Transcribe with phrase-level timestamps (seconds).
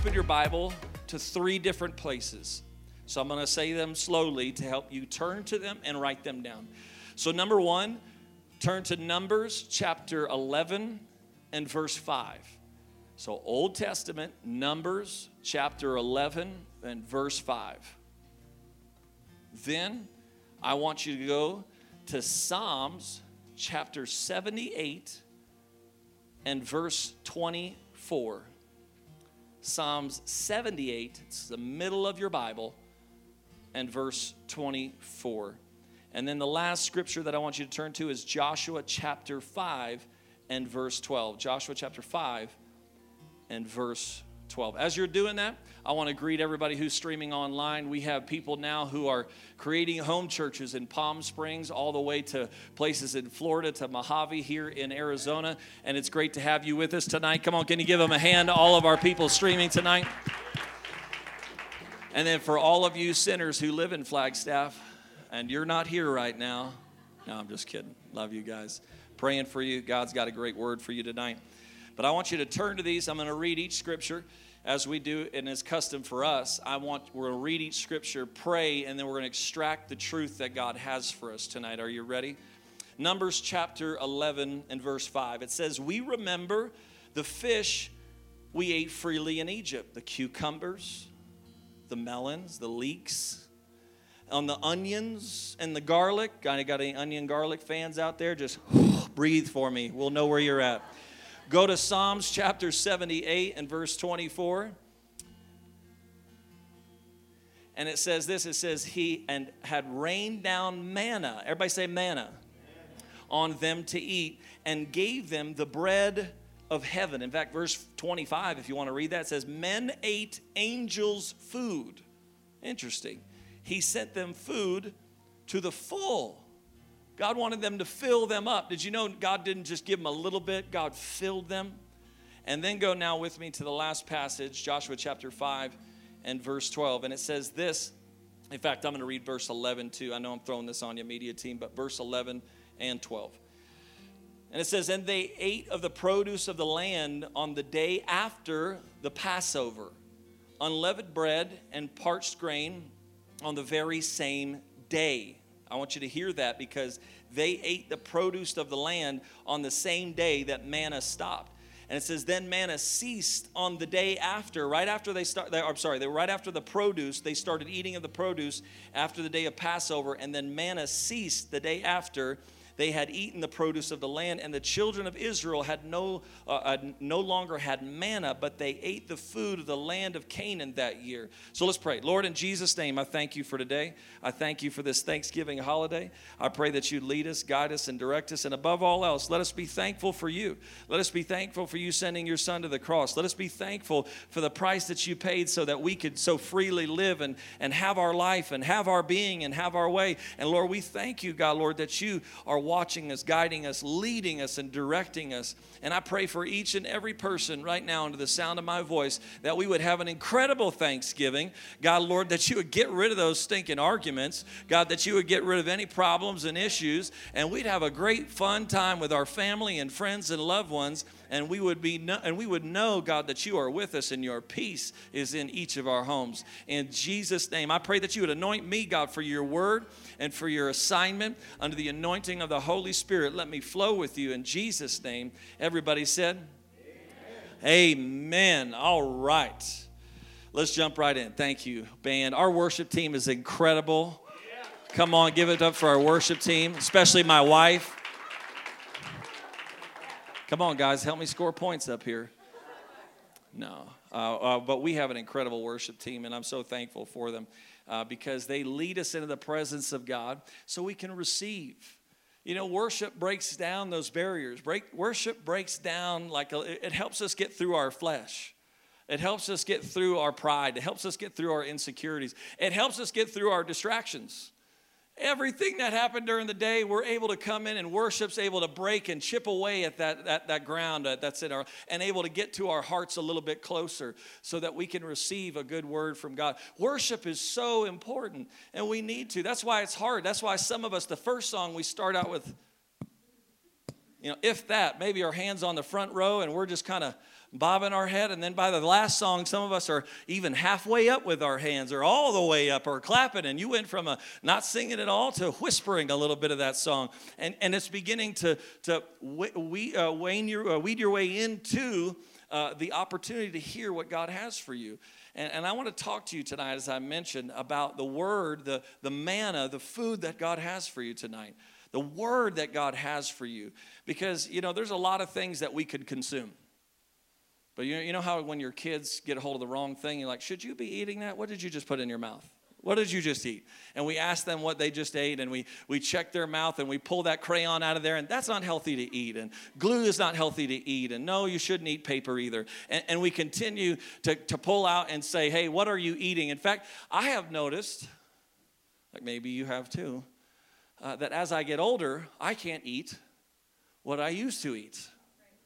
[0.00, 0.72] open your Bible
[1.08, 2.62] to three different places.
[3.04, 6.24] So I'm going to say them slowly to help you turn to them and write
[6.24, 6.68] them down.
[7.16, 7.98] So, number one,
[8.60, 11.00] turn to Numbers chapter 11
[11.52, 12.38] and verse 5.
[13.16, 16.50] So, Old Testament, Numbers chapter 11
[16.82, 17.76] and verse 5.
[19.66, 20.08] Then
[20.62, 21.64] I want you to go
[22.06, 23.20] to Psalms
[23.54, 25.20] chapter 78
[26.46, 28.44] and verse 24.
[29.62, 32.74] Psalms 78, it's the middle of your Bible,
[33.74, 35.56] and verse 24.
[36.12, 39.40] And then the last scripture that I want you to turn to is Joshua chapter
[39.40, 40.06] 5
[40.48, 41.38] and verse 12.
[41.38, 42.50] Joshua chapter 5
[43.50, 44.76] and verse 12.
[44.76, 47.88] As you're doing that, I want to greet everybody who's streaming online.
[47.88, 49.26] We have people now who are
[49.56, 54.42] creating home churches in Palm Springs, all the way to places in Florida, to Mojave
[54.42, 55.56] here in Arizona.
[55.84, 57.42] And it's great to have you with us tonight.
[57.42, 60.06] Come on, can you give them a hand, all of our people streaming tonight?
[62.12, 64.78] And then for all of you sinners who live in Flagstaff
[65.30, 66.74] and you're not here right now,
[67.26, 67.94] no, I'm just kidding.
[68.12, 68.80] Love you guys.
[69.16, 69.80] Praying for you.
[69.80, 71.38] God's got a great word for you tonight.
[72.00, 73.08] But I want you to turn to these.
[73.08, 74.24] I'm going to read each scripture
[74.64, 77.82] as we do, and it's custom for us, I want we're going to read each
[77.82, 81.46] scripture, pray, and then we're going to extract the truth that God has for us
[81.46, 81.78] tonight.
[81.78, 82.38] Are you ready?
[82.96, 85.42] Numbers chapter 11 and verse 5.
[85.42, 86.70] It says, We remember
[87.12, 87.92] the fish
[88.54, 91.06] we ate freely in Egypt the cucumbers,
[91.90, 93.46] the melons, the leeks,
[94.30, 96.40] on the onions and the garlic.
[96.40, 98.34] Got any onion garlic fans out there?
[98.34, 98.58] Just
[99.14, 99.90] breathe for me.
[99.90, 100.82] We'll know where you're at.
[101.50, 104.70] Go to Psalms chapter 78 and verse 24.
[107.74, 111.42] And it says this it says, He and had rained down manna.
[111.42, 112.30] Everybody say manna.
[113.28, 116.34] On them to eat and gave them the bread
[116.70, 117.20] of heaven.
[117.20, 122.00] In fact, verse 25, if you want to read that, says, Men ate angels' food.
[122.62, 123.22] Interesting.
[123.64, 124.94] He sent them food
[125.48, 126.44] to the full.
[127.20, 128.70] God wanted them to fill them up.
[128.70, 131.74] Did you know God didn't just give them a little bit, God filled them?
[132.46, 135.76] And then go now with me to the last passage, Joshua chapter 5
[136.24, 137.04] and verse 12.
[137.04, 137.92] And it says this.
[138.50, 140.14] In fact, I'm going to read verse 11 too.
[140.14, 142.40] I know I'm throwing this on your media team, but verse 11
[142.78, 143.32] and 12.
[144.52, 148.02] And it says, And they ate of the produce of the land on the day
[148.08, 149.92] after the Passover,
[150.58, 152.90] unleavened bread and parched grain
[153.42, 155.36] on the very same day.
[155.70, 156.98] I want you to hear that because
[157.32, 161.52] they ate the produce of the land on the same day that manna stopped.
[161.88, 165.52] And it says, then manna ceased on the day after, right after they start.
[165.52, 167.20] I'm sorry, they right after the produce.
[167.20, 168.62] They started eating of the produce
[168.94, 172.38] after the day of Passover, and then manna ceased the day after
[172.80, 176.22] they had eaten the produce of the land, and the children of Israel had no,
[176.48, 180.30] uh, uh, no longer had manna, but they ate the food of the land of
[180.30, 181.28] Canaan that year.
[181.52, 182.00] So let's pray.
[182.00, 183.94] Lord, in Jesus' name, I thank you for today.
[184.22, 186.10] I thank you for this Thanksgiving holiday.
[186.40, 188.46] I pray that you lead us, guide us, and direct us.
[188.46, 190.56] And above all else, let us be thankful for you.
[190.88, 193.14] Let us be thankful for you sending your son to the cross.
[193.14, 196.38] Let us be thankful for the price that you paid so that we could so
[196.38, 200.16] freely live and, and have our life and have our being and have our way.
[200.38, 204.40] And Lord, we thank you, God, Lord, that you are watching us, guiding us, leading
[204.40, 205.56] us, and directing us.
[205.82, 208.82] And I pray for each and every person right now, under the sound of my
[208.82, 211.50] voice, that we would have an incredible Thanksgiving.
[211.82, 214.44] God, Lord, that you would get rid of those stinking arguments.
[214.68, 217.10] God, that you would get rid of any problems and issues.
[217.34, 221.04] And we'd have a great, fun time with our family and friends and loved ones
[221.30, 224.22] and we would be and we would know god that you are with us and
[224.22, 226.44] your peace is in each of our homes.
[226.66, 229.86] In jesus name i pray that you would anoint me god for your word
[230.18, 233.34] and for your assignment under the anointing of the holy spirit.
[233.34, 235.32] Let me flow with you in jesus name.
[235.58, 236.46] Everybody said
[237.64, 237.98] amen,
[238.68, 238.74] amen.
[238.74, 239.86] all right.
[240.52, 241.30] Let's jump right in.
[241.32, 242.34] Thank you band.
[242.34, 244.20] Our worship team is incredible.
[244.88, 247.99] Come on give it up for our worship team especially my wife
[250.50, 252.28] Come on, guys, help me score points up here.
[253.54, 257.30] No, uh, uh, but we have an incredible worship team, and I'm so thankful for
[257.30, 257.46] them
[257.86, 261.96] uh, because they lead us into the presence of God so we can receive.
[262.42, 264.60] You know, worship breaks down those barriers.
[264.60, 268.52] Break, worship breaks down like a, it helps us get through our flesh.
[269.08, 270.76] It helps us get through our pride.
[270.76, 272.34] It helps us get through our insecurities.
[272.58, 274.50] It helps us get through our distractions.
[275.20, 278.68] Everything that happened during the day, we're able to come in and worship's able to
[278.68, 282.22] break and chip away at that, that, that ground uh, that's in our, and able
[282.22, 285.64] to get to our hearts a little bit closer so that we can receive a
[285.64, 286.56] good word from God.
[286.78, 289.42] Worship is so important and we need to.
[289.42, 290.24] That's why it's hard.
[290.24, 292.52] That's why some of us, the first song we start out with,
[294.22, 297.04] You know, if that, maybe our hands on the front row and we're just kind
[297.04, 297.14] of
[297.52, 298.30] bobbing our head.
[298.30, 301.58] And then by the last song, some of us are even halfway up with our
[301.58, 303.44] hands or all the way up or clapping.
[303.44, 306.58] And you went from a not singing at all to whispering a little bit of
[306.58, 307.08] that song.
[307.38, 312.16] And, and it's beginning to, to we, uh, wane your, uh, weed your way into
[312.50, 314.98] uh, the opportunity to hear what God has for you.
[315.34, 318.64] And, and I want to talk to you tonight, as I mentioned, about the word,
[318.64, 321.54] the, the manna, the food that God has for you tonight.
[321.92, 323.72] The word that God has for you.
[324.06, 326.52] Because, you know, there's a lot of things that we could consume.
[327.76, 329.96] But you know, you know how when your kids get a hold of the wrong
[329.96, 331.36] thing, you're like, should you be eating that?
[331.36, 332.48] What did you just put in your mouth?
[332.82, 333.66] What did you just eat?
[333.94, 336.88] And we ask them what they just ate, and we, we check their mouth and
[336.88, 339.36] we pull that crayon out of there, and that's not healthy to eat.
[339.36, 341.12] And glue is not healthy to eat.
[341.12, 342.64] And no, you shouldn't eat paper either.
[342.88, 346.48] And, and we continue to, to pull out and say, hey, what are you eating?
[346.48, 348.08] In fact, I have noticed,
[349.12, 350.24] like maybe you have too,
[351.02, 353.14] uh, that as I get older, I can't eat
[354.02, 355.06] what I used to eat.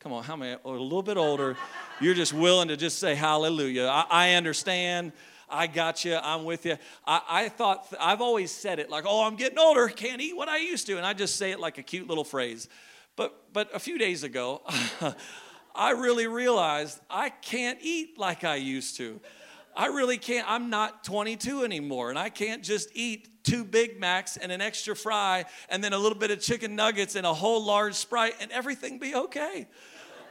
[0.05, 1.57] Come on, how many, a little bit older,
[1.99, 3.87] you're just willing to just say hallelujah.
[3.87, 5.13] I, I understand
[5.49, 6.15] I got you.
[6.15, 6.77] I'm with you.
[7.07, 9.89] I, I thought, I've always said it like, oh, I'm getting older.
[9.89, 10.99] Can't eat what I used to.
[10.99, 12.69] And I just say it like a cute little phrase.
[13.17, 14.61] But, but a few days ago,
[15.75, 19.19] I really realized I can't eat like I used to.
[19.75, 20.47] I really can't.
[20.47, 24.95] I'm not 22 anymore, and I can't just eat two Big Macs and an extra
[24.95, 28.51] fry and then a little bit of chicken nuggets and a whole large Sprite and
[28.53, 29.67] everything be okay.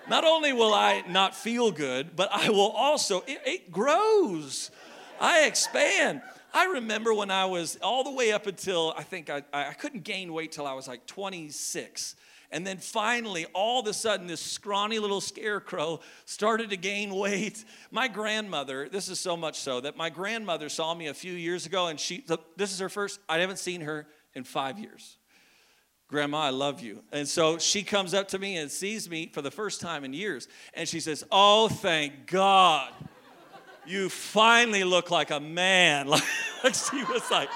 [0.09, 4.69] Not only will I not feel good, but I will also, it, it grows.
[5.19, 6.21] I expand.
[6.53, 10.03] I remember when I was all the way up until I think I, I couldn't
[10.03, 12.15] gain weight till I was like 26.
[12.51, 17.65] And then finally, all of a sudden, this scrawny little scarecrow started to gain weight.
[17.89, 21.65] My grandmother, this is so much so that my grandmother saw me a few years
[21.65, 22.23] ago, and she,
[22.55, 24.05] this is her first, I haven't seen her
[24.35, 25.17] in five years.
[26.13, 27.03] Grandma, I love you.
[27.11, 30.13] And so she comes up to me and sees me for the first time in
[30.13, 32.93] years, and she says, Oh, thank God
[33.85, 36.07] you finally look like a man.
[36.63, 37.49] Like she was like,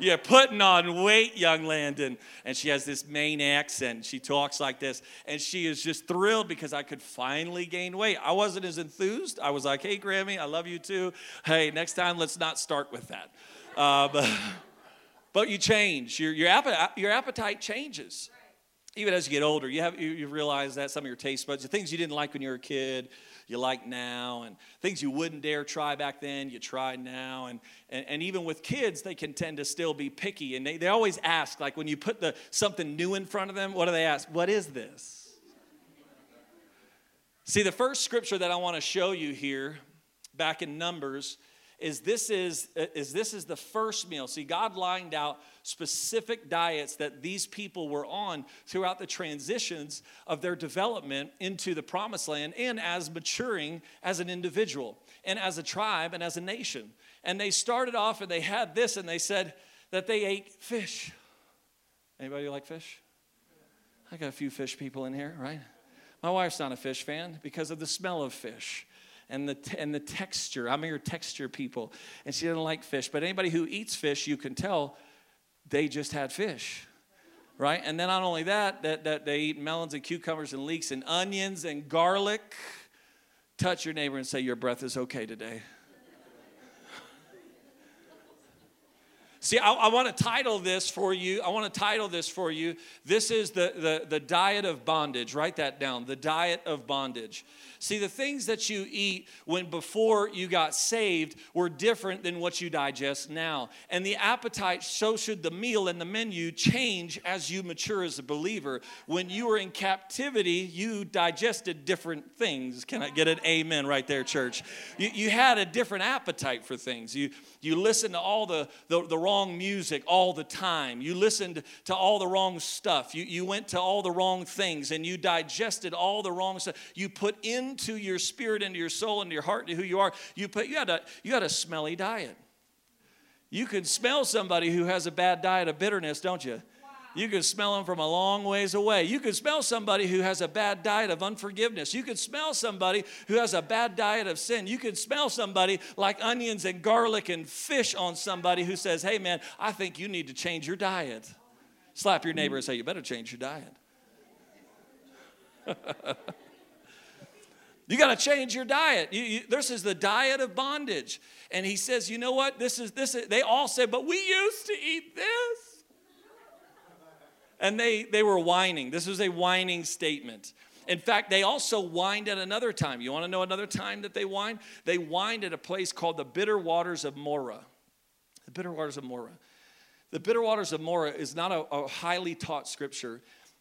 [0.00, 2.18] you're putting on weight, young Landon.
[2.44, 4.04] And she has this Maine accent.
[4.04, 5.00] She talks like this.
[5.26, 8.18] And she is just thrilled because I could finally gain weight.
[8.20, 9.38] I wasn't as enthused.
[9.38, 11.12] I was like, hey, Grammy, I love you too.
[11.44, 13.30] Hey, next time, let's not start with that.
[13.76, 14.28] Uh, but,
[15.38, 16.18] but you change.
[16.18, 18.28] Your, your, appetite, your appetite changes.
[18.96, 21.46] Even as you get older, you, have, you, you realize that some of your taste
[21.46, 23.08] buds, the things you didn't like when you were a kid,
[23.46, 27.46] you like now, and things you wouldn't dare try back then, you try now.
[27.46, 30.56] And, and, and even with kids, they can tend to still be picky.
[30.56, 33.54] And they, they always ask, like when you put the, something new in front of
[33.54, 34.26] them, what do they ask?
[34.32, 35.36] What is this?
[37.44, 39.78] See, the first scripture that I want to show you here,
[40.34, 41.38] back in Numbers,
[41.78, 44.26] is this is, is this is the first meal.
[44.26, 50.40] See, God lined out specific diets that these people were on throughout the transitions of
[50.40, 55.62] their development into the promised land and as maturing as an individual and as a
[55.62, 56.90] tribe and as a nation.
[57.22, 59.54] And they started off and they had this and they said
[59.90, 61.12] that they ate fish.
[62.18, 63.00] Anybody like fish?
[64.10, 65.60] I got a few fish people in here, right?
[66.22, 68.86] My wife's not a fish fan because of the smell of fish
[69.30, 70.68] and the, and the texture.
[70.68, 71.92] I'm your texture people.
[72.24, 73.08] And she doesn't like fish.
[73.08, 74.96] But anybody who eats fish, you can tell
[75.68, 76.86] they just had fish.
[77.58, 77.82] Right?
[77.84, 81.02] And then not only that, that, that they eat melons and cucumbers and leeks and
[81.06, 82.54] onions and garlic.
[83.58, 85.62] Touch your neighbor and say, Your breath is okay today.
[89.40, 91.42] See, I, I want to title this for you.
[91.42, 92.74] I want to title this for you.
[93.04, 95.34] This is the, the, the diet of bondage.
[95.34, 97.44] Write that down the diet of bondage.
[97.78, 102.60] See, the things that you eat when before you got saved were different than what
[102.60, 103.68] you digest now.
[103.90, 108.18] And the appetite, so should the meal and the menu change as you mature as
[108.18, 108.80] a believer.
[109.06, 112.84] When you were in captivity, you digested different things.
[112.84, 114.64] Can I get an amen right there, church?
[114.96, 117.14] You, you had a different appetite for things.
[117.14, 117.30] You,
[117.60, 121.02] you listened to all the, the, the wrong music all the time.
[121.02, 123.14] You listened to all the wrong stuff.
[123.14, 126.76] You, you went to all the wrong things and you digested all the wrong stuff.
[126.94, 130.14] You put into your spirit, into your soul, into your heart, into who you are,
[130.34, 132.36] you put you had a you had a smelly diet.
[133.50, 136.62] You can smell somebody who has a bad diet of bitterness, don't you?
[137.18, 139.04] You can smell them from a long ways away.
[139.04, 141.92] You can smell somebody who has a bad diet of unforgiveness.
[141.92, 144.66] You can smell somebody who has a bad diet of sin.
[144.66, 149.18] You can smell somebody like onions and garlic and fish on somebody who says, Hey,
[149.18, 151.28] man, I think you need to change your diet.
[151.94, 153.74] Slap your neighbor and say, You better change your diet.
[157.88, 159.14] You got to change your diet.
[159.14, 161.22] You, you, this is the diet of bondage.
[161.50, 162.58] And he says, you know what?
[162.58, 163.14] This is this.
[163.14, 165.67] Is, they all say, but we used to eat this.
[167.60, 168.90] And they, they were whining.
[168.90, 170.52] This was a whining statement.
[170.86, 173.00] In fact, they also whined at another time.
[173.00, 174.60] You want to know another time that they whined?
[174.86, 177.60] They whined at a place called the Bitter Waters of Marah.
[178.46, 179.38] The Bitter Waters of Marah.
[180.10, 183.20] The Bitter Waters of Marah is not a, a highly taught scripture,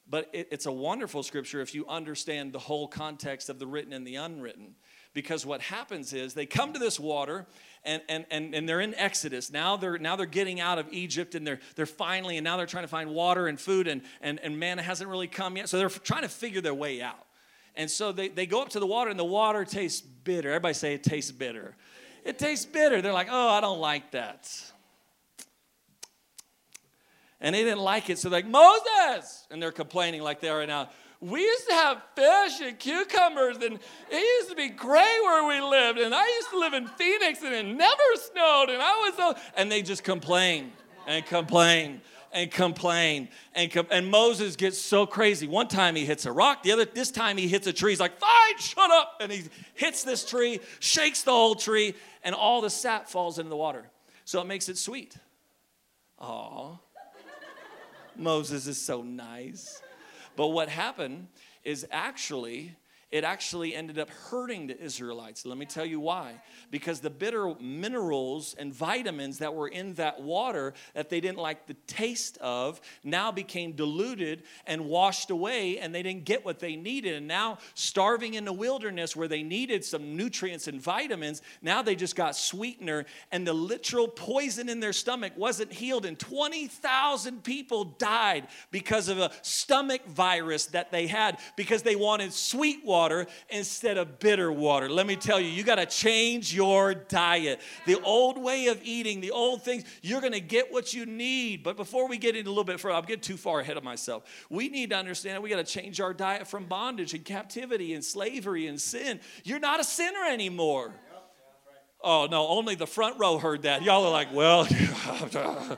[0.10, 3.92] but it, it's a wonderful scripture if you understand the whole context of the written
[3.92, 4.76] and the unwritten.
[5.14, 7.46] Because what happens is they come to this water
[7.88, 9.52] and, and, and, and they're in Exodus.
[9.52, 12.68] Now they're, now they're getting out of Egypt and they're, they're finally, and now they're
[12.68, 15.70] trying to find water and food, and, and, and manna hasn't really come yet.
[15.70, 17.26] So they're trying to figure their way out.
[17.76, 20.50] And so they, they go up to the water, and the water tastes bitter.
[20.50, 21.76] Everybody say it tastes bitter.
[22.26, 23.02] It tastes bitter.
[23.02, 24.52] They're like, oh, I don't like that.
[27.40, 29.48] And they didn't like it, so they're like, Moses!
[29.52, 30.90] And they're complaining like they are right now
[31.20, 33.80] we used to have fish and cucumbers, and
[34.12, 35.98] it used to be great where we lived.
[35.98, 39.36] And I used to live in Phoenix, and it never snowed, and I was so.
[39.56, 40.72] And they just complain
[41.08, 42.02] and complain
[42.34, 45.48] and complain and com- and Moses gets so crazy.
[45.48, 47.92] One time he hits a rock, the other this time he hits a tree.
[47.92, 52.36] He's like, "Fine, shut up!" And he hits this tree, shakes the whole tree, and
[52.36, 53.90] all the sap falls into the water.
[54.26, 55.16] So it makes it sweet.
[56.20, 56.80] Oh,
[58.18, 59.82] Moses is so nice.
[60.36, 61.28] But what happened
[61.64, 62.76] is actually
[63.10, 65.46] it actually ended up hurting the Israelites.
[65.46, 66.42] Let me tell you why.
[66.72, 71.68] Because the bitter minerals and vitamins that were in that water that they didn't like
[71.68, 76.76] the taste of now became diluted and washed away, and they didn't get what they
[76.76, 77.16] needed.
[77.16, 81.96] And now, starving in the wilderness where they needed some nutrients and vitamins, now they
[81.96, 86.06] just got sweetener, and the literal poison in their stomach wasn't healed.
[86.06, 92.34] And 20,000 people died because of a stomach virus that they had because they wanted
[92.34, 94.90] sweet water water instead of bitter water.
[94.90, 97.62] Let me tell you, you got to change your diet.
[97.86, 101.62] The old way of eating, the old things, you're going to get what you need.
[101.62, 103.84] But before we get into a little bit further, I'm getting too far ahead of
[103.84, 104.24] myself.
[104.50, 108.04] We need to understand we got to change our diet from bondage and captivity and
[108.04, 109.20] slavery and sin.
[109.44, 110.92] You're not a sinner anymore.
[112.04, 113.84] Oh, no, only the front row heard that.
[113.84, 114.68] Y'all are like, well,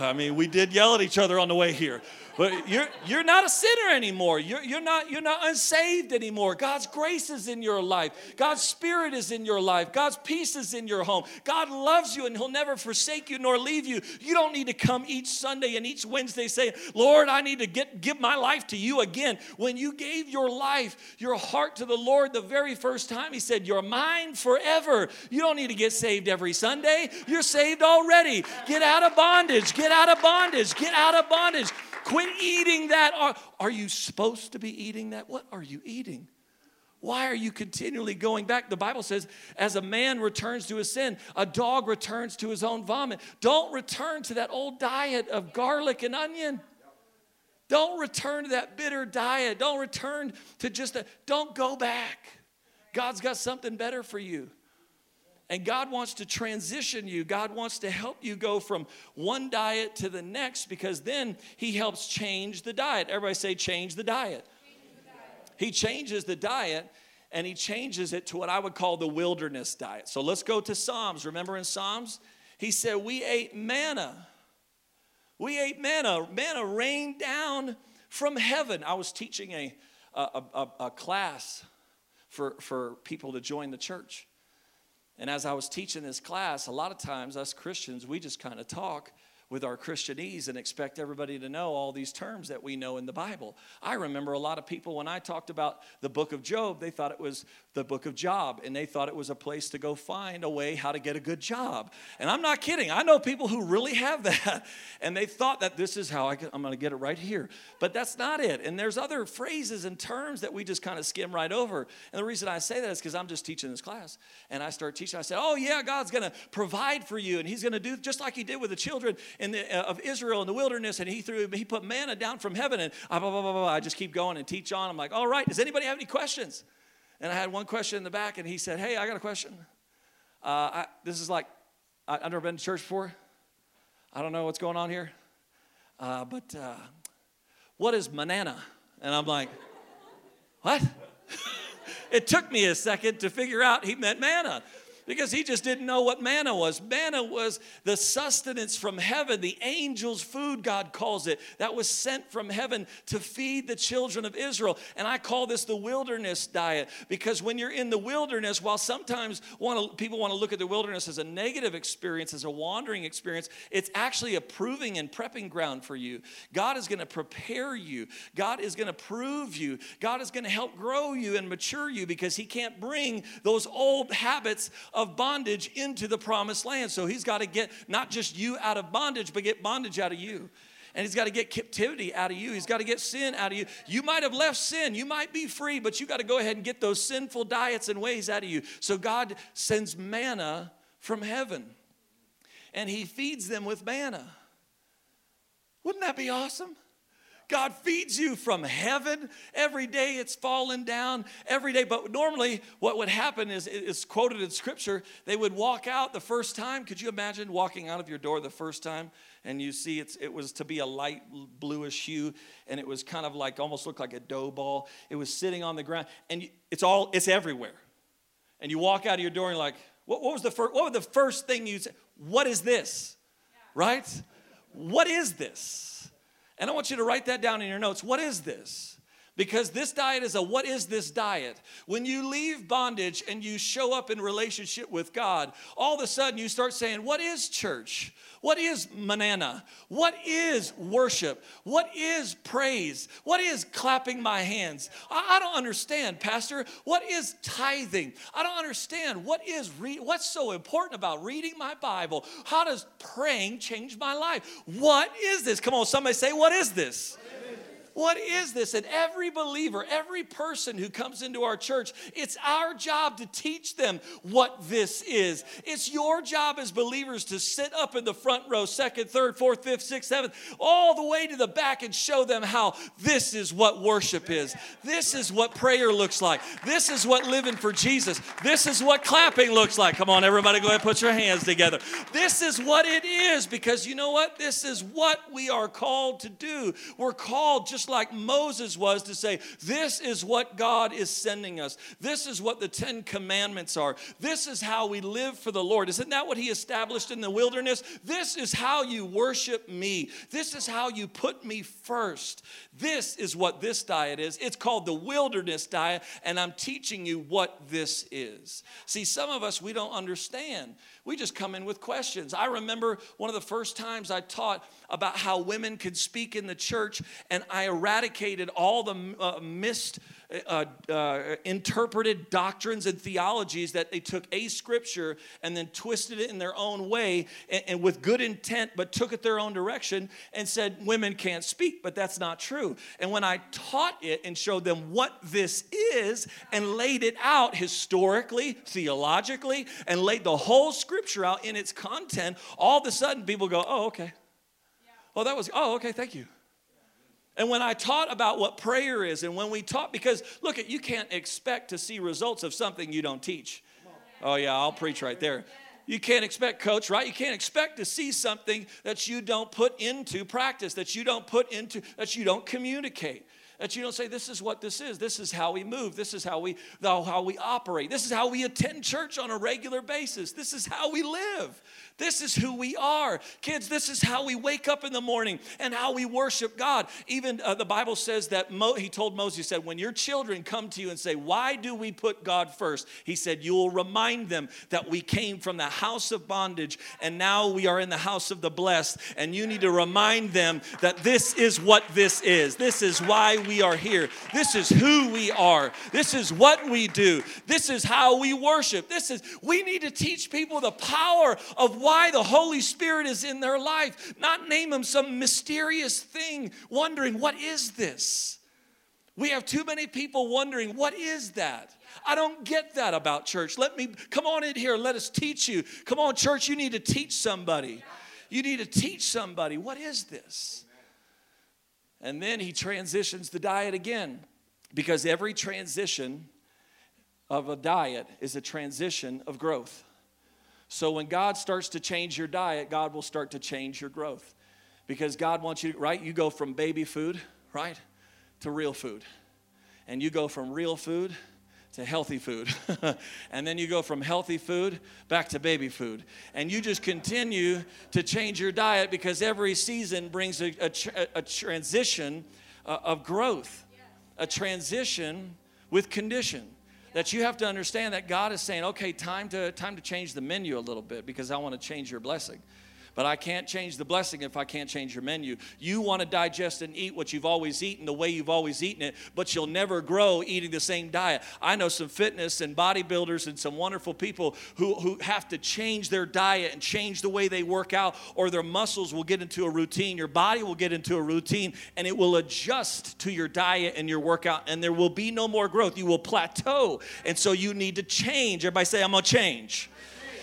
[0.00, 2.00] I mean, we did yell at each other on the way here.
[2.38, 4.38] But you're, you're not a sinner anymore.
[4.38, 6.54] You're, you're, not, you're not unsaved anymore.
[6.54, 8.12] God's grace is in your life.
[8.36, 9.92] God's spirit is in your life.
[9.92, 11.24] God's peace is in your home.
[11.42, 14.00] God loves you and He'll never forsake you nor leave you.
[14.20, 17.66] You don't need to come each Sunday and each Wednesday saying, Lord, I need to
[17.66, 19.38] get, give my life to you again.
[19.56, 23.40] When you gave your life, your heart to the Lord the very first time, He
[23.40, 25.08] said, You're mine forever.
[25.28, 27.10] You don't need to get saved every Sunday.
[27.26, 28.44] You're saved already.
[28.68, 29.74] Get out of bondage.
[29.74, 30.76] Get out of bondage.
[30.76, 31.72] Get out of bondage.
[32.08, 33.12] Quit eating that.
[33.14, 35.28] Are, are you supposed to be eating that?
[35.28, 36.26] What are you eating?
[37.00, 38.70] Why are you continually going back?
[38.70, 42.64] The Bible says, as a man returns to his sin, a dog returns to his
[42.64, 43.20] own vomit.
[43.42, 46.62] Don't return to that old diet of garlic and onion.
[47.68, 49.58] Don't return to that bitter diet.
[49.58, 52.26] Don't return to just a, don't go back.
[52.94, 54.48] God's got something better for you.
[55.50, 57.24] And God wants to transition you.
[57.24, 61.72] God wants to help you go from one diet to the next because then He
[61.72, 63.08] helps change the diet.
[63.08, 64.46] Everybody say, change the diet.
[64.62, 65.52] Change the diet.
[65.56, 66.92] He changes the diet
[67.32, 70.08] and He changes it to what I would call the wilderness diet.
[70.08, 71.24] So let's go to Psalms.
[71.24, 72.20] Remember in Psalms?
[72.58, 74.26] He said, We ate manna.
[75.38, 76.28] We ate manna.
[76.30, 77.76] Manna rained down
[78.10, 78.84] from heaven.
[78.84, 79.74] I was teaching a,
[80.14, 81.64] a, a, a class
[82.28, 84.27] for, for people to join the church.
[85.18, 88.38] And as I was teaching this class, a lot of times us Christians, we just
[88.38, 89.12] kind of talk
[89.50, 93.06] with our Christianese and expect everybody to know all these terms that we know in
[93.06, 93.56] the Bible.
[93.82, 96.90] I remember a lot of people when I talked about the book of Job, they
[96.90, 97.46] thought it was
[97.78, 100.48] the book of Job and they thought it was a place to go find a
[100.48, 101.92] way how to get a good job.
[102.18, 102.90] And I'm not kidding.
[102.90, 104.66] I know people who really have that
[105.00, 107.48] and they thought that this is how I am going to get it right here.
[107.80, 108.60] But that's not it.
[108.62, 111.86] And there's other phrases and terms that we just kind of skim right over.
[112.12, 114.18] And the reason I say that is because I'm just teaching this class
[114.50, 115.18] and I start teaching.
[115.18, 117.96] I said, "Oh yeah, God's going to provide for you and he's going to do
[117.96, 121.00] just like he did with the children in the, uh, of Israel in the wilderness,
[121.00, 123.96] and he threw he put manna down from heaven, and blah, blah, blah, I just
[123.96, 124.90] keep going and teach on.
[124.90, 126.64] I'm like, all right, does anybody have any questions?
[127.20, 129.20] And I had one question in the back, and he said, hey, I got a
[129.20, 129.56] question.
[130.42, 131.46] Uh, I, this is like,
[132.06, 133.12] I, have never been to church before.
[134.12, 135.10] I don't know what's going on here,
[135.98, 136.76] uh, but uh,
[137.76, 138.56] what is manana?
[139.02, 139.48] And I'm like,
[140.62, 140.82] what?
[142.10, 144.62] it took me a second to figure out he meant manna.
[145.08, 146.82] Because he just didn't know what manna was.
[146.82, 152.30] Manna was the sustenance from heaven, the angel's food, God calls it, that was sent
[152.30, 154.78] from heaven to feed the children of Israel.
[154.96, 159.40] And I call this the wilderness diet because when you're in the wilderness, while sometimes
[159.58, 163.04] wanna, people want to look at the wilderness as a negative experience, as a wandering
[163.04, 166.20] experience, it's actually a proving and prepping ground for you.
[166.52, 170.44] God is going to prepare you, God is going to prove you, God is going
[170.44, 175.16] to help grow you and mature you because He can't bring those old habits of
[175.16, 176.90] bondage into the promised land.
[176.90, 180.10] So he's got to get not just you out of bondage, but get bondage out
[180.10, 180.50] of you.
[180.92, 182.52] And he's got to get captivity out of you.
[182.52, 183.66] He's got to get sin out of you.
[183.86, 184.96] You might have left sin.
[184.96, 187.88] You might be free, but you got to go ahead and get those sinful diets
[187.88, 188.62] and ways out of you.
[188.80, 191.76] So God sends manna from heaven
[192.74, 194.28] and he feeds them with manna.
[195.84, 196.74] Wouldn't that be awesome?
[197.48, 199.30] God feeds you from heaven.
[199.54, 201.84] Every day it's falling down every day.
[201.84, 205.02] But normally, what would happen is it's quoted in scripture.
[205.24, 206.84] They would walk out the first time.
[206.84, 209.10] Could you imagine walking out of your door the first time
[209.44, 211.22] and you see it's, it was to be a light
[211.58, 212.34] bluish hue
[212.66, 214.86] and it was kind of like almost looked like a dough ball.
[215.08, 217.72] It was sitting on the ground and it's all, it's everywhere.
[218.60, 220.74] And you walk out of your door and you're like, what, what was the first,
[220.74, 221.94] what was the first thing you said?
[222.16, 223.16] What is this?
[223.74, 224.06] Right?
[224.72, 225.97] What is this?
[226.58, 228.02] And I want you to write that down in your notes.
[228.02, 228.97] What is this?
[229.38, 231.60] Because this diet is a what is this diet?
[231.86, 236.08] When you leave bondage and you show up in relationship with God, all of a
[236.08, 238.12] sudden you start saying, What is church?
[238.40, 239.64] What is manana?
[239.86, 241.44] What is worship?
[241.62, 243.08] What is praise?
[243.22, 244.90] What is clapping my hands?
[245.08, 246.64] I, I don't understand, Pastor.
[246.82, 248.14] What is tithing?
[248.34, 249.24] I don't understand.
[249.24, 252.24] What is re- what's so important about reading my Bible?
[252.44, 254.62] How does praying change my life?
[254.66, 255.60] What is this?
[255.60, 257.16] Come on, somebody say, What is this?
[257.98, 258.74] What is this?
[258.74, 263.74] And every believer, every person who comes into our church, it's our job to teach
[263.74, 265.42] them what this is.
[265.64, 269.64] It's your job as believers to sit up in the front row, second, third, fourth,
[269.64, 273.52] fifth, sixth, seventh, all the way to the back and show them how this is
[273.52, 274.54] what worship is.
[274.84, 276.40] This is what prayer looks like.
[276.64, 278.20] This is what living for Jesus.
[278.44, 279.96] This is what clapping looks like.
[279.96, 281.80] Come on, everybody, go ahead and put your hands together.
[282.12, 284.38] This is what it is because you know what?
[284.38, 286.72] This is what we are called to do.
[286.96, 291.76] We're called just like Moses was to say, This is what God is sending us.
[292.00, 293.96] This is what the Ten Commandments are.
[294.20, 295.88] This is how we live for the Lord.
[295.88, 297.82] Isn't that what He established in the wilderness?
[298.04, 300.10] This is how you worship me.
[300.30, 302.44] This is how you put me first.
[302.78, 304.38] This is what this diet is.
[304.40, 308.62] It's called the wilderness diet, and I'm teaching you what this is.
[308.86, 310.74] See, some of us, we don't understand.
[311.08, 312.34] We just come in with questions.
[312.34, 316.46] I remember one of the first times I taught about how women could speak in
[316.46, 320.00] the church, and I eradicated all the uh, missed
[320.46, 326.28] uh, uh, interpreted doctrines and theologies that they took a scripture and then twisted it
[326.28, 330.10] in their own way and, and, with good intent, but took it their own direction
[330.34, 332.76] and said women can't speak, but that's not true.
[332.98, 337.56] And when I taught it and showed them what this is and laid it out
[337.56, 343.24] historically, theologically, and laid the whole scripture out in its content, all of a sudden
[343.24, 344.12] people go, oh, okay.
[345.16, 346.26] Oh, that was, oh, okay, thank you.
[347.38, 350.68] And when I taught about what prayer is, and when we taught, because look, at
[350.68, 353.62] you can't expect to see results of something you don't teach.
[354.20, 355.44] Oh, yeah, I'll preach right there.
[355.86, 357.06] You can't expect, coach, right?
[357.06, 361.26] You can't expect to see something that you don't put into practice, that you don't
[361.26, 363.24] put into, that you don't communicate
[363.58, 366.14] that you don't say this is what this is this is how we move this
[366.14, 369.82] is how we how we operate this is how we attend church on a regular
[369.82, 371.60] basis this is how we live
[371.98, 373.20] this is who we are.
[373.40, 376.86] Kids, this is how we wake up in the morning and how we worship God.
[377.08, 380.44] Even uh, the Bible says that Mo, he told Moses, he said, when your children
[380.44, 382.86] come to you and say, Why do we put God first?
[383.04, 387.18] He said, You will remind them that we came from the house of bondage and
[387.18, 388.98] now we are in the house of the blessed.
[389.16, 392.54] And you need to remind them that this is what this is.
[392.54, 394.08] This is why we are here.
[394.32, 395.72] This is who we are.
[395.90, 397.22] This is what we do.
[397.46, 398.88] This is how we worship.
[398.88, 403.24] This is, we need to teach people the power of why the Holy Spirit is
[403.24, 408.38] in their life, not name them some mysterious thing, wondering, what is this?
[409.16, 411.74] We have too many people wondering, what is that?
[412.06, 413.58] I don't get that about church.
[413.58, 415.64] Let me come on in here, let us teach you.
[415.86, 417.82] Come on, church, you need to teach somebody.
[418.28, 419.56] You need to teach somebody.
[419.56, 420.64] What is this?
[422.00, 424.20] And then he transitions the diet again
[424.74, 426.28] because every transition
[427.30, 429.84] of a diet is a transition of growth.
[430.68, 434.34] So when God starts to change your diet, God will start to change your growth.
[434.86, 436.00] Because God wants you, right?
[436.00, 437.20] You go from baby food,
[437.52, 437.78] right,
[438.40, 439.04] to real food.
[439.86, 441.14] And you go from real food
[441.78, 442.48] to healthy food.
[443.30, 446.04] and then you go from healthy food back to baby food.
[446.34, 447.62] And you just continue
[447.92, 452.24] to change your diet because every season brings a, a, a transition
[452.66, 453.64] uh, of growth,
[454.18, 455.36] a transition
[455.70, 456.48] with condition.
[456.94, 460.14] That you have to understand that God is saying, okay, time to, time to change
[460.14, 462.42] the menu a little bit because I want to change your blessing.
[462.98, 465.36] But I can't change the blessing if I can't change your menu.
[465.60, 468.82] You want to digest and eat what you've always eaten the way you've always eaten
[468.82, 471.22] it, but you'll never grow eating the same diet.
[471.40, 475.90] I know some fitness and bodybuilders and some wonderful people who, who have to change
[475.90, 479.44] their diet and change the way they work out, or their muscles will get into
[479.44, 479.96] a routine.
[479.96, 483.88] Your body will get into a routine and it will adjust to your diet and
[483.88, 485.78] your workout, and there will be no more growth.
[485.78, 486.80] You will plateau.
[487.04, 488.44] And so you need to change.
[488.44, 489.70] Everybody say, I'm going to change.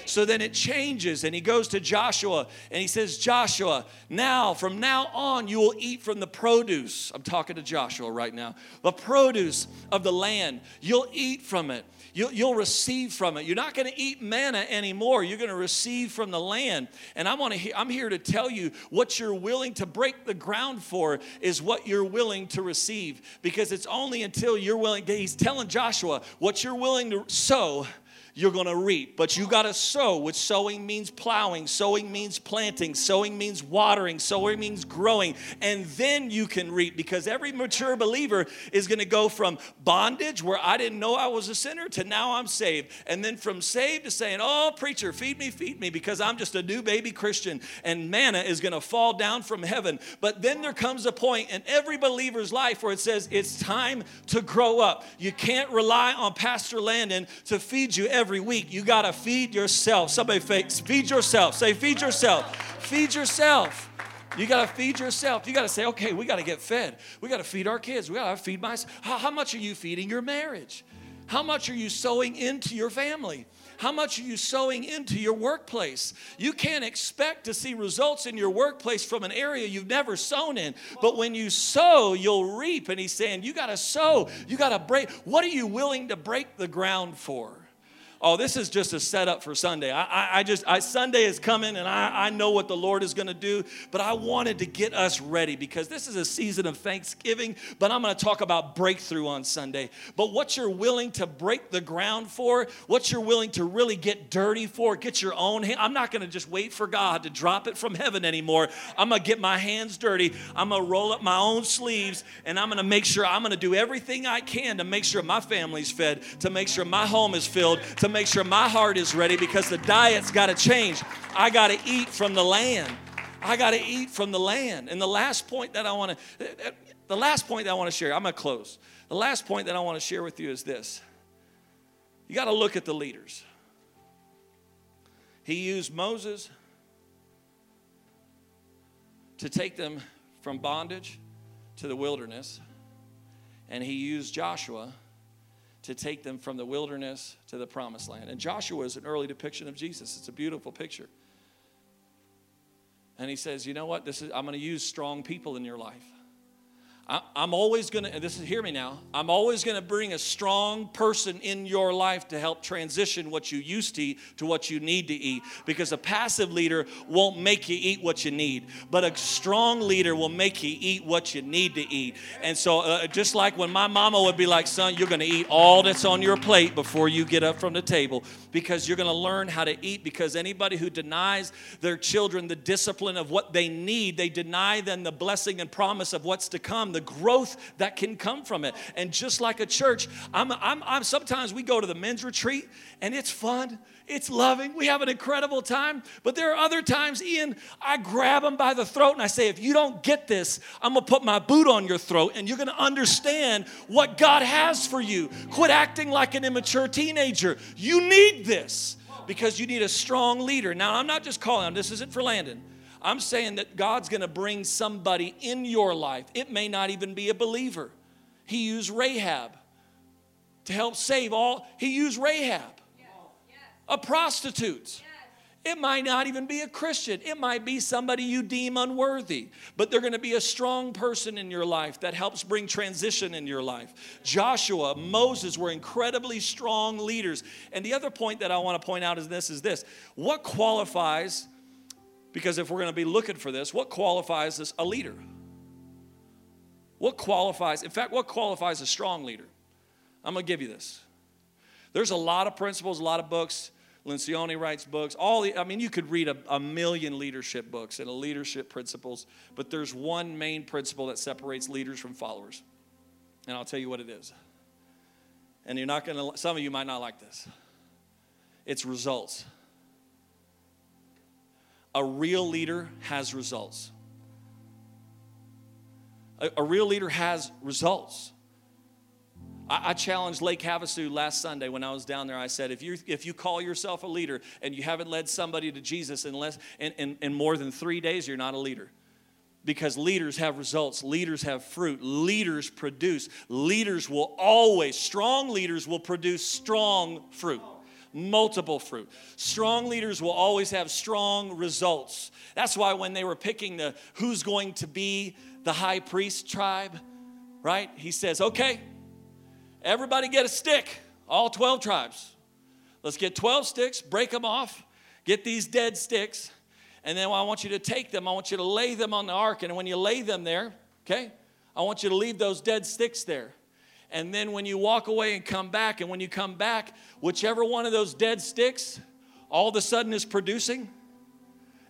[0.06, 4.80] So then it changes, and he goes to Joshua and he says, Joshua, now, from
[4.80, 7.12] now on, you will eat from the produce.
[7.14, 8.56] I'm talking to Joshua right now.
[8.82, 10.62] The produce of the land.
[10.82, 11.86] You'll eat from it.
[12.14, 13.46] You'll, you'll receive from it.
[13.46, 15.24] You're not going to eat manna anymore.
[15.24, 16.88] You're going to receive from the land.
[17.16, 17.78] And I want to.
[17.78, 21.88] I'm here to tell you what you're willing to break the ground for is what
[21.88, 23.22] you're willing to receive.
[23.42, 25.06] Because it's only until you're willing.
[25.06, 27.86] He's telling Joshua what you're willing to sow
[28.38, 29.16] you're going to reap.
[29.16, 34.20] But you got to sow, which sowing means plowing, sowing means planting, sowing means watering,
[34.20, 35.36] sowing means growing.
[35.62, 40.44] And then you can reap because every mature believer is going to go from bondage,
[40.44, 42.92] where I didn't know I was a sinner, to now I'm saved.
[43.08, 46.56] And then from saved to saying, Oh, preacher, feed me, feed me, because I'm just
[46.56, 49.98] a new baby Christian and manna is going to fall down from heaven.
[50.20, 54.04] But then there comes a point in every believer's life where it says, It's time
[54.28, 55.06] to grow up.
[55.18, 58.74] You can't rely on Pastor Landon to feed you every every week.
[58.74, 60.10] You got to feed yourself.
[60.10, 61.54] Somebody face, feed yourself.
[61.54, 62.56] Say, feed yourself.
[62.80, 63.92] Feed yourself.
[64.36, 65.46] You got to feed yourself.
[65.46, 66.98] You got to say, okay, we got to get fed.
[67.22, 68.10] We got to feed our kids.
[68.10, 68.92] We got to feed myself.
[69.04, 70.84] How, how much are you feeding your marriage?
[71.28, 73.46] How much are you sowing into your family?
[73.78, 76.16] How much are you sowing into your workplace?
[76.40, 80.58] You can't expect to see results in your workplace from an area you've never sown
[80.58, 80.74] in.
[81.00, 82.90] But when you sow, you'll reap.
[82.90, 84.30] And he's saying, you got to sow.
[84.48, 85.12] You got to break.
[85.26, 87.65] What are you willing to break the ground for?
[88.26, 89.92] Oh, this is just a setup for Sunday.
[89.92, 93.04] I, I, I just, I, Sunday is coming and I, I know what the Lord
[93.04, 96.26] is going to do, but I wanted to get us ready because this is a
[96.26, 99.92] season of Thanksgiving, but I'm going to talk about breakthrough on Sunday.
[100.16, 104.32] But what you're willing to break the ground for, what you're willing to really get
[104.32, 105.78] dirty for, get your own hand.
[105.80, 108.70] I'm not going to just wait for God to drop it from heaven anymore.
[108.98, 110.34] I'm going to get my hands dirty.
[110.56, 113.44] I'm going to roll up my own sleeves and I'm going to make sure I'm
[113.44, 116.86] going to do everything I can to make sure my family's fed, to make sure
[116.86, 120.46] my home is filled, to make sure my heart is ready because the diet's got
[120.46, 121.04] to change.
[121.36, 122.90] I got to eat from the land.
[123.42, 124.88] I got to eat from the land.
[124.88, 126.46] And the last point that I want to,
[127.10, 128.80] the last point that I want to share, I'm going to close.
[129.10, 131.02] The last point that I want to share with you is this
[132.30, 133.44] you got to look at the leaders.
[135.44, 136.50] He used Moses
[139.40, 140.00] to take them
[140.40, 141.20] from bondage
[141.76, 142.62] to the wilderness,
[143.68, 144.94] and he used Joshua
[145.86, 148.30] to take them from the wilderness to the promised land.
[148.30, 150.18] And Joshua is an early depiction of Jesus.
[150.18, 151.10] It's a beautiful picture.
[153.18, 154.06] And he says, You know what?
[154.06, 156.04] This is, I'm going to use strong people in your life.
[157.08, 160.14] I, am always going to, this is, hear me now, I'm always going to bring
[160.14, 164.48] a strong person in your life to help transition what you used to eat to
[164.48, 165.44] what you need to eat.
[165.68, 170.16] Because a passive leader won't make you eat what you need, but a strong leader
[170.16, 172.16] will make you eat what you need to eat.
[172.42, 175.28] And so, uh, just like when my mama would be like, son, you're going to
[175.28, 178.98] eat all that's on your plate before you get up from the table, because you're
[178.98, 180.04] going to learn how to eat.
[180.04, 185.04] Because anybody who denies their children the discipline of what they need, they deny them
[185.04, 188.74] the blessing and promise of what's to come the growth that can come from it.
[188.96, 192.68] And just like a church, I'm, I'm, I'm sometimes we go to the men's retreat
[193.02, 193.78] and it's fun.
[194.08, 194.76] It's loving.
[194.76, 196.04] We have an incredible time.
[196.24, 199.50] But there are other times, Ian, I grab them by the throat and I say,
[199.50, 202.58] if you don't get this, I'm to put my boot on your throat and you're
[202.58, 205.30] to understand what God has for you.
[205.52, 207.58] Quit acting like an immature teenager.
[207.76, 210.74] You need this because you need a strong leader.
[210.74, 212.62] Now, I'm not just calling this isn't for Landon.
[213.06, 216.26] I'm saying that God's going to bring somebody in your life.
[216.34, 217.92] It may not even be a believer.
[218.46, 219.52] He used Rahab
[220.66, 221.68] to help save all.
[221.78, 222.64] He used Rahab,
[223.88, 225.04] a prostitute.
[225.64, 227.22] It might not even be a Christian.
[227.24, 231.40] It might be somebody you deem unworthy, but they're going to be a strong person
[231.40, 234.20] in your life that helps bring transition in your life.
[234.24, 237.44] Joshua, Moses were incredibly strong leaders.
[237.72, 239.86] And the other point that I want to point out is this is this.
[240.14, 241.48] What qualifies
[242.36, 245.16] because if we're going to be looking for this, what qualifies as a leader?
[246.98, 249.46] What qualifies, in fact, what qualifies a strong leader?
[250.22, 251.00] I'm going to give you this.
[251.94, 253.72] There's a lot of principles, a lot of books.
[254.06, 255.16] Lencioni writes books.
[255.16, 258.70] All the, I mean, you could read a, a million leadership books and a leadership
[258.70, 262.64] principles, but there's one main principle that separates leaders from followers.
[263.48, 264.34] And I'll tell you what it is.
[265.66, 267.48] And you're not going to, some of you might not like this.
[268.66, 269.46] It's results.
[271.96, 273.92] A real leader has results.
[276.40, 278.34] A, a real leader has results.
[279.70, 282.38] I, I challenged Lake Havasu last Sunday when I was down there.
[282.38, 285.72] I said, if you, if you call yourself a leader and you haven't led somebody
[285.72, 288.92] to Jesus in, less, in, in, in more than three days, you're not a leader
[289.66, 293.28] because leaders have results, leaders have fruit, leaders produce.
[293.50, 297.62] Leaders will always, strong leaders will produce strong fruit,
[298.16, 299.08] multiple fruit.
[299.36, 302.32] Strong leaders will always have strong results.
[302.56, 306.98] That's why when they were picking the who's going to be the high priest tribe,
[307.62, 307.92] right?
[307.96, 308.80] He says, "Okay,
[309.86, 310.88] Everybody get a stick,
[311.30, 312.36] all 12 tribes.
[313.04, 314.84] Let's get 12 sticks, break them off,
[315.26, 316.52] get these dead sticks,
[317.04, 319.28] and then I want you to take them, I want you to lay them on
[319.28, 319.62] the ark.
[319.62, 320.74] And when you lay them there,
[321.06, 321.32] okay,
[321.76, 323.54] I want you to leave those dead sticks there.
[324.16, 327.66] And then when you walk away and come back, and when you come back, whichever
[327.66, 329.02] one of those dead sticks
[329.50, 330.90] all of a sudden is producing,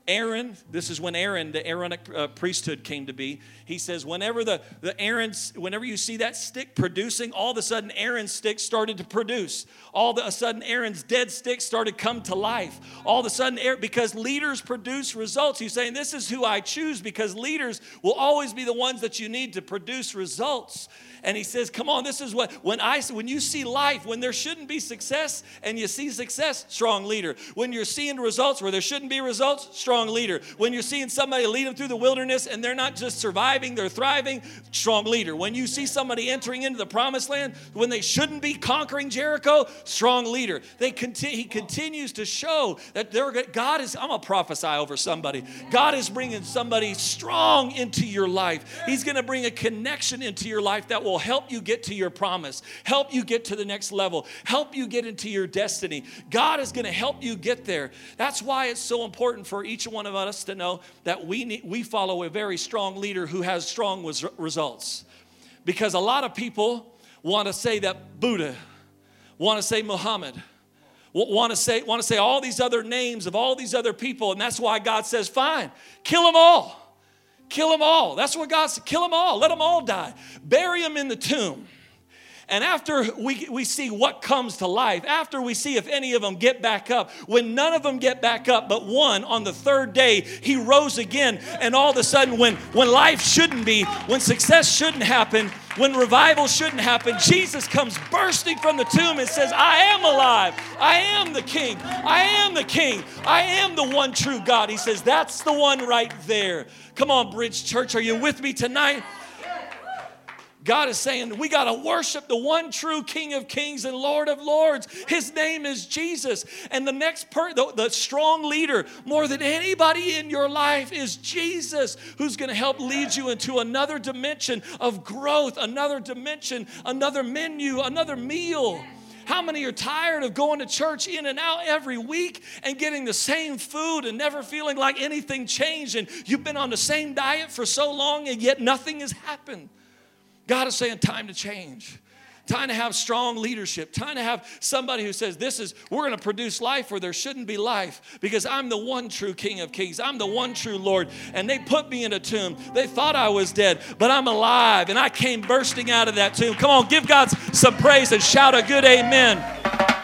[0.07, 3.41] Aaron, this is when Aaron, the Aaronic uh, priesthood came to be.
[3.65, 7.63] He says, whenever the, the Aaron's, whenever you see that stick producing, all of a
[7.63, 9.65] sudden Aaron's stick started to produce.
[9.93, 12.79] All of a sudden Aaron's dead stick started come to life.
[13.03, 15.57] All of a sudden, because leaders produce results.
[15.57, 19.19] He's saying, this is who I choose because leaders will always be the ones that
[19.19, 20.87] you need to produce results
[21.25, 24.19] and he says, Come on, this is what, when I when you see life, when
[24.19, 27.35] there shouldn't be success and you see success, strong leader.
[27.55, 30.41] When you're seeing results where there shouldn't be results, strong leader.
[30.57, 33.89] When you're seeing somebody lead them through the wilderness and they're not just surviving, they're
[33.89, 35.35] thriving, strong leader.
[35.35, 39.67] When you see somebody entering into the promised land when they shouldn't be conquering Jericho,
[39.83, 40.61] strong leader.
[40.77, 43.13] They he continues to show that
[43.53, 45.43] God is, I'm gonna prophesy over somebody.
[45.71, 48.83] God is bringing somebody strong into your life.
[48.85, 52.09] He's gonna bring a connection into your life that will help you get to your
[52.09, 56.03] promise, help you get to the next level, help you get into your destiny.
[56.29, 57.91] God is going to help you get there.
[58.17, 61.61] That's why it's so important for each one of us to know that we, need,
[61.63, 64.05] we follow a very strong leader who has strong
[64.37, 65.05] results.
[65.63, 66.93] Because a lot of people
[67.23, 68.55] want to say that Buddha,
[69.37, 70.35] want to say Muhammad,
[71.13, 74.33] want to say want to say all these other names of all these other people
[74.33, 75.71] and that's why God says fine
[76.03, 76.85] kill them all
[77.49, 78.15] Kill them all.
[78.15, 78.85] That's what God said.
[78.85, 79.37] Kill them all.
[79.37, 80.13] Let them all die.
[80.43, 81.67] Bury them in the tomb.
[82.47, 86.21] And after we, we see what comes to life, after we see if any of
[86.21, 89.53] them get back up, when none of them get back up, but one on the
[89.53, 91.39] third day, he rose again.
[91.59, 95.93] And all of a sudden, when, when life shouldn't be, when success shouldn't happen, when
[95.93, 100.53] revival shouldn't happen, Jesus comes bursting from the tomb and says, I am alive.
[100.79, 101.77] I am the king.
[101.81, 103.03] I am the king.
[103.25, 104.69] I am the one true God.
[104.69, 106.67] He says, That's the one right there.
[106.95, 109.03] Come on, Bridge Church, are you with me tonight?
[110.65, 114.27] God is saying we got to worship the one true King of Kings and Lord
[114.27, 114.87] of Lords.
[115.07, 116.43] His name is Jesus.
[116.71, 121.17] And the next part, the, the strong leader, more than anybody in your life, is
[121.17, 127.21] Jesus, who's going to help lead you into another dimension of growth, another dimension, another
[127.21, 128.83] menu, another meal.
[129.25, 133.05] How many are tired of going to church in and out every week and getting
[133.05, 135.95] the same food and never feeling like anything changed?
[135.95, 139.69] And you've been on the same diet for so long and yet nothing has happened.
[140.47, 141.99] God is saying, time to change.
[142.47, 143.91] Time to have strong leadership.
[143.91, 147.13] Time to have somebody who says, This is, we're going to produce life where there
[147.13, 149.99] shouldn't be life because I'm the one true King of Kings.
[149.99, 151.09] I'm the one true Lord.
[151.33, 152.55] And they put me in a tomb.
[152.75, 156.35] They thought I was dead, but I'm alive and I came bursting out of that
[156.35, 156.53] tomb.
[156.53, 159.94] Come on, give God some praise and shout a good amen.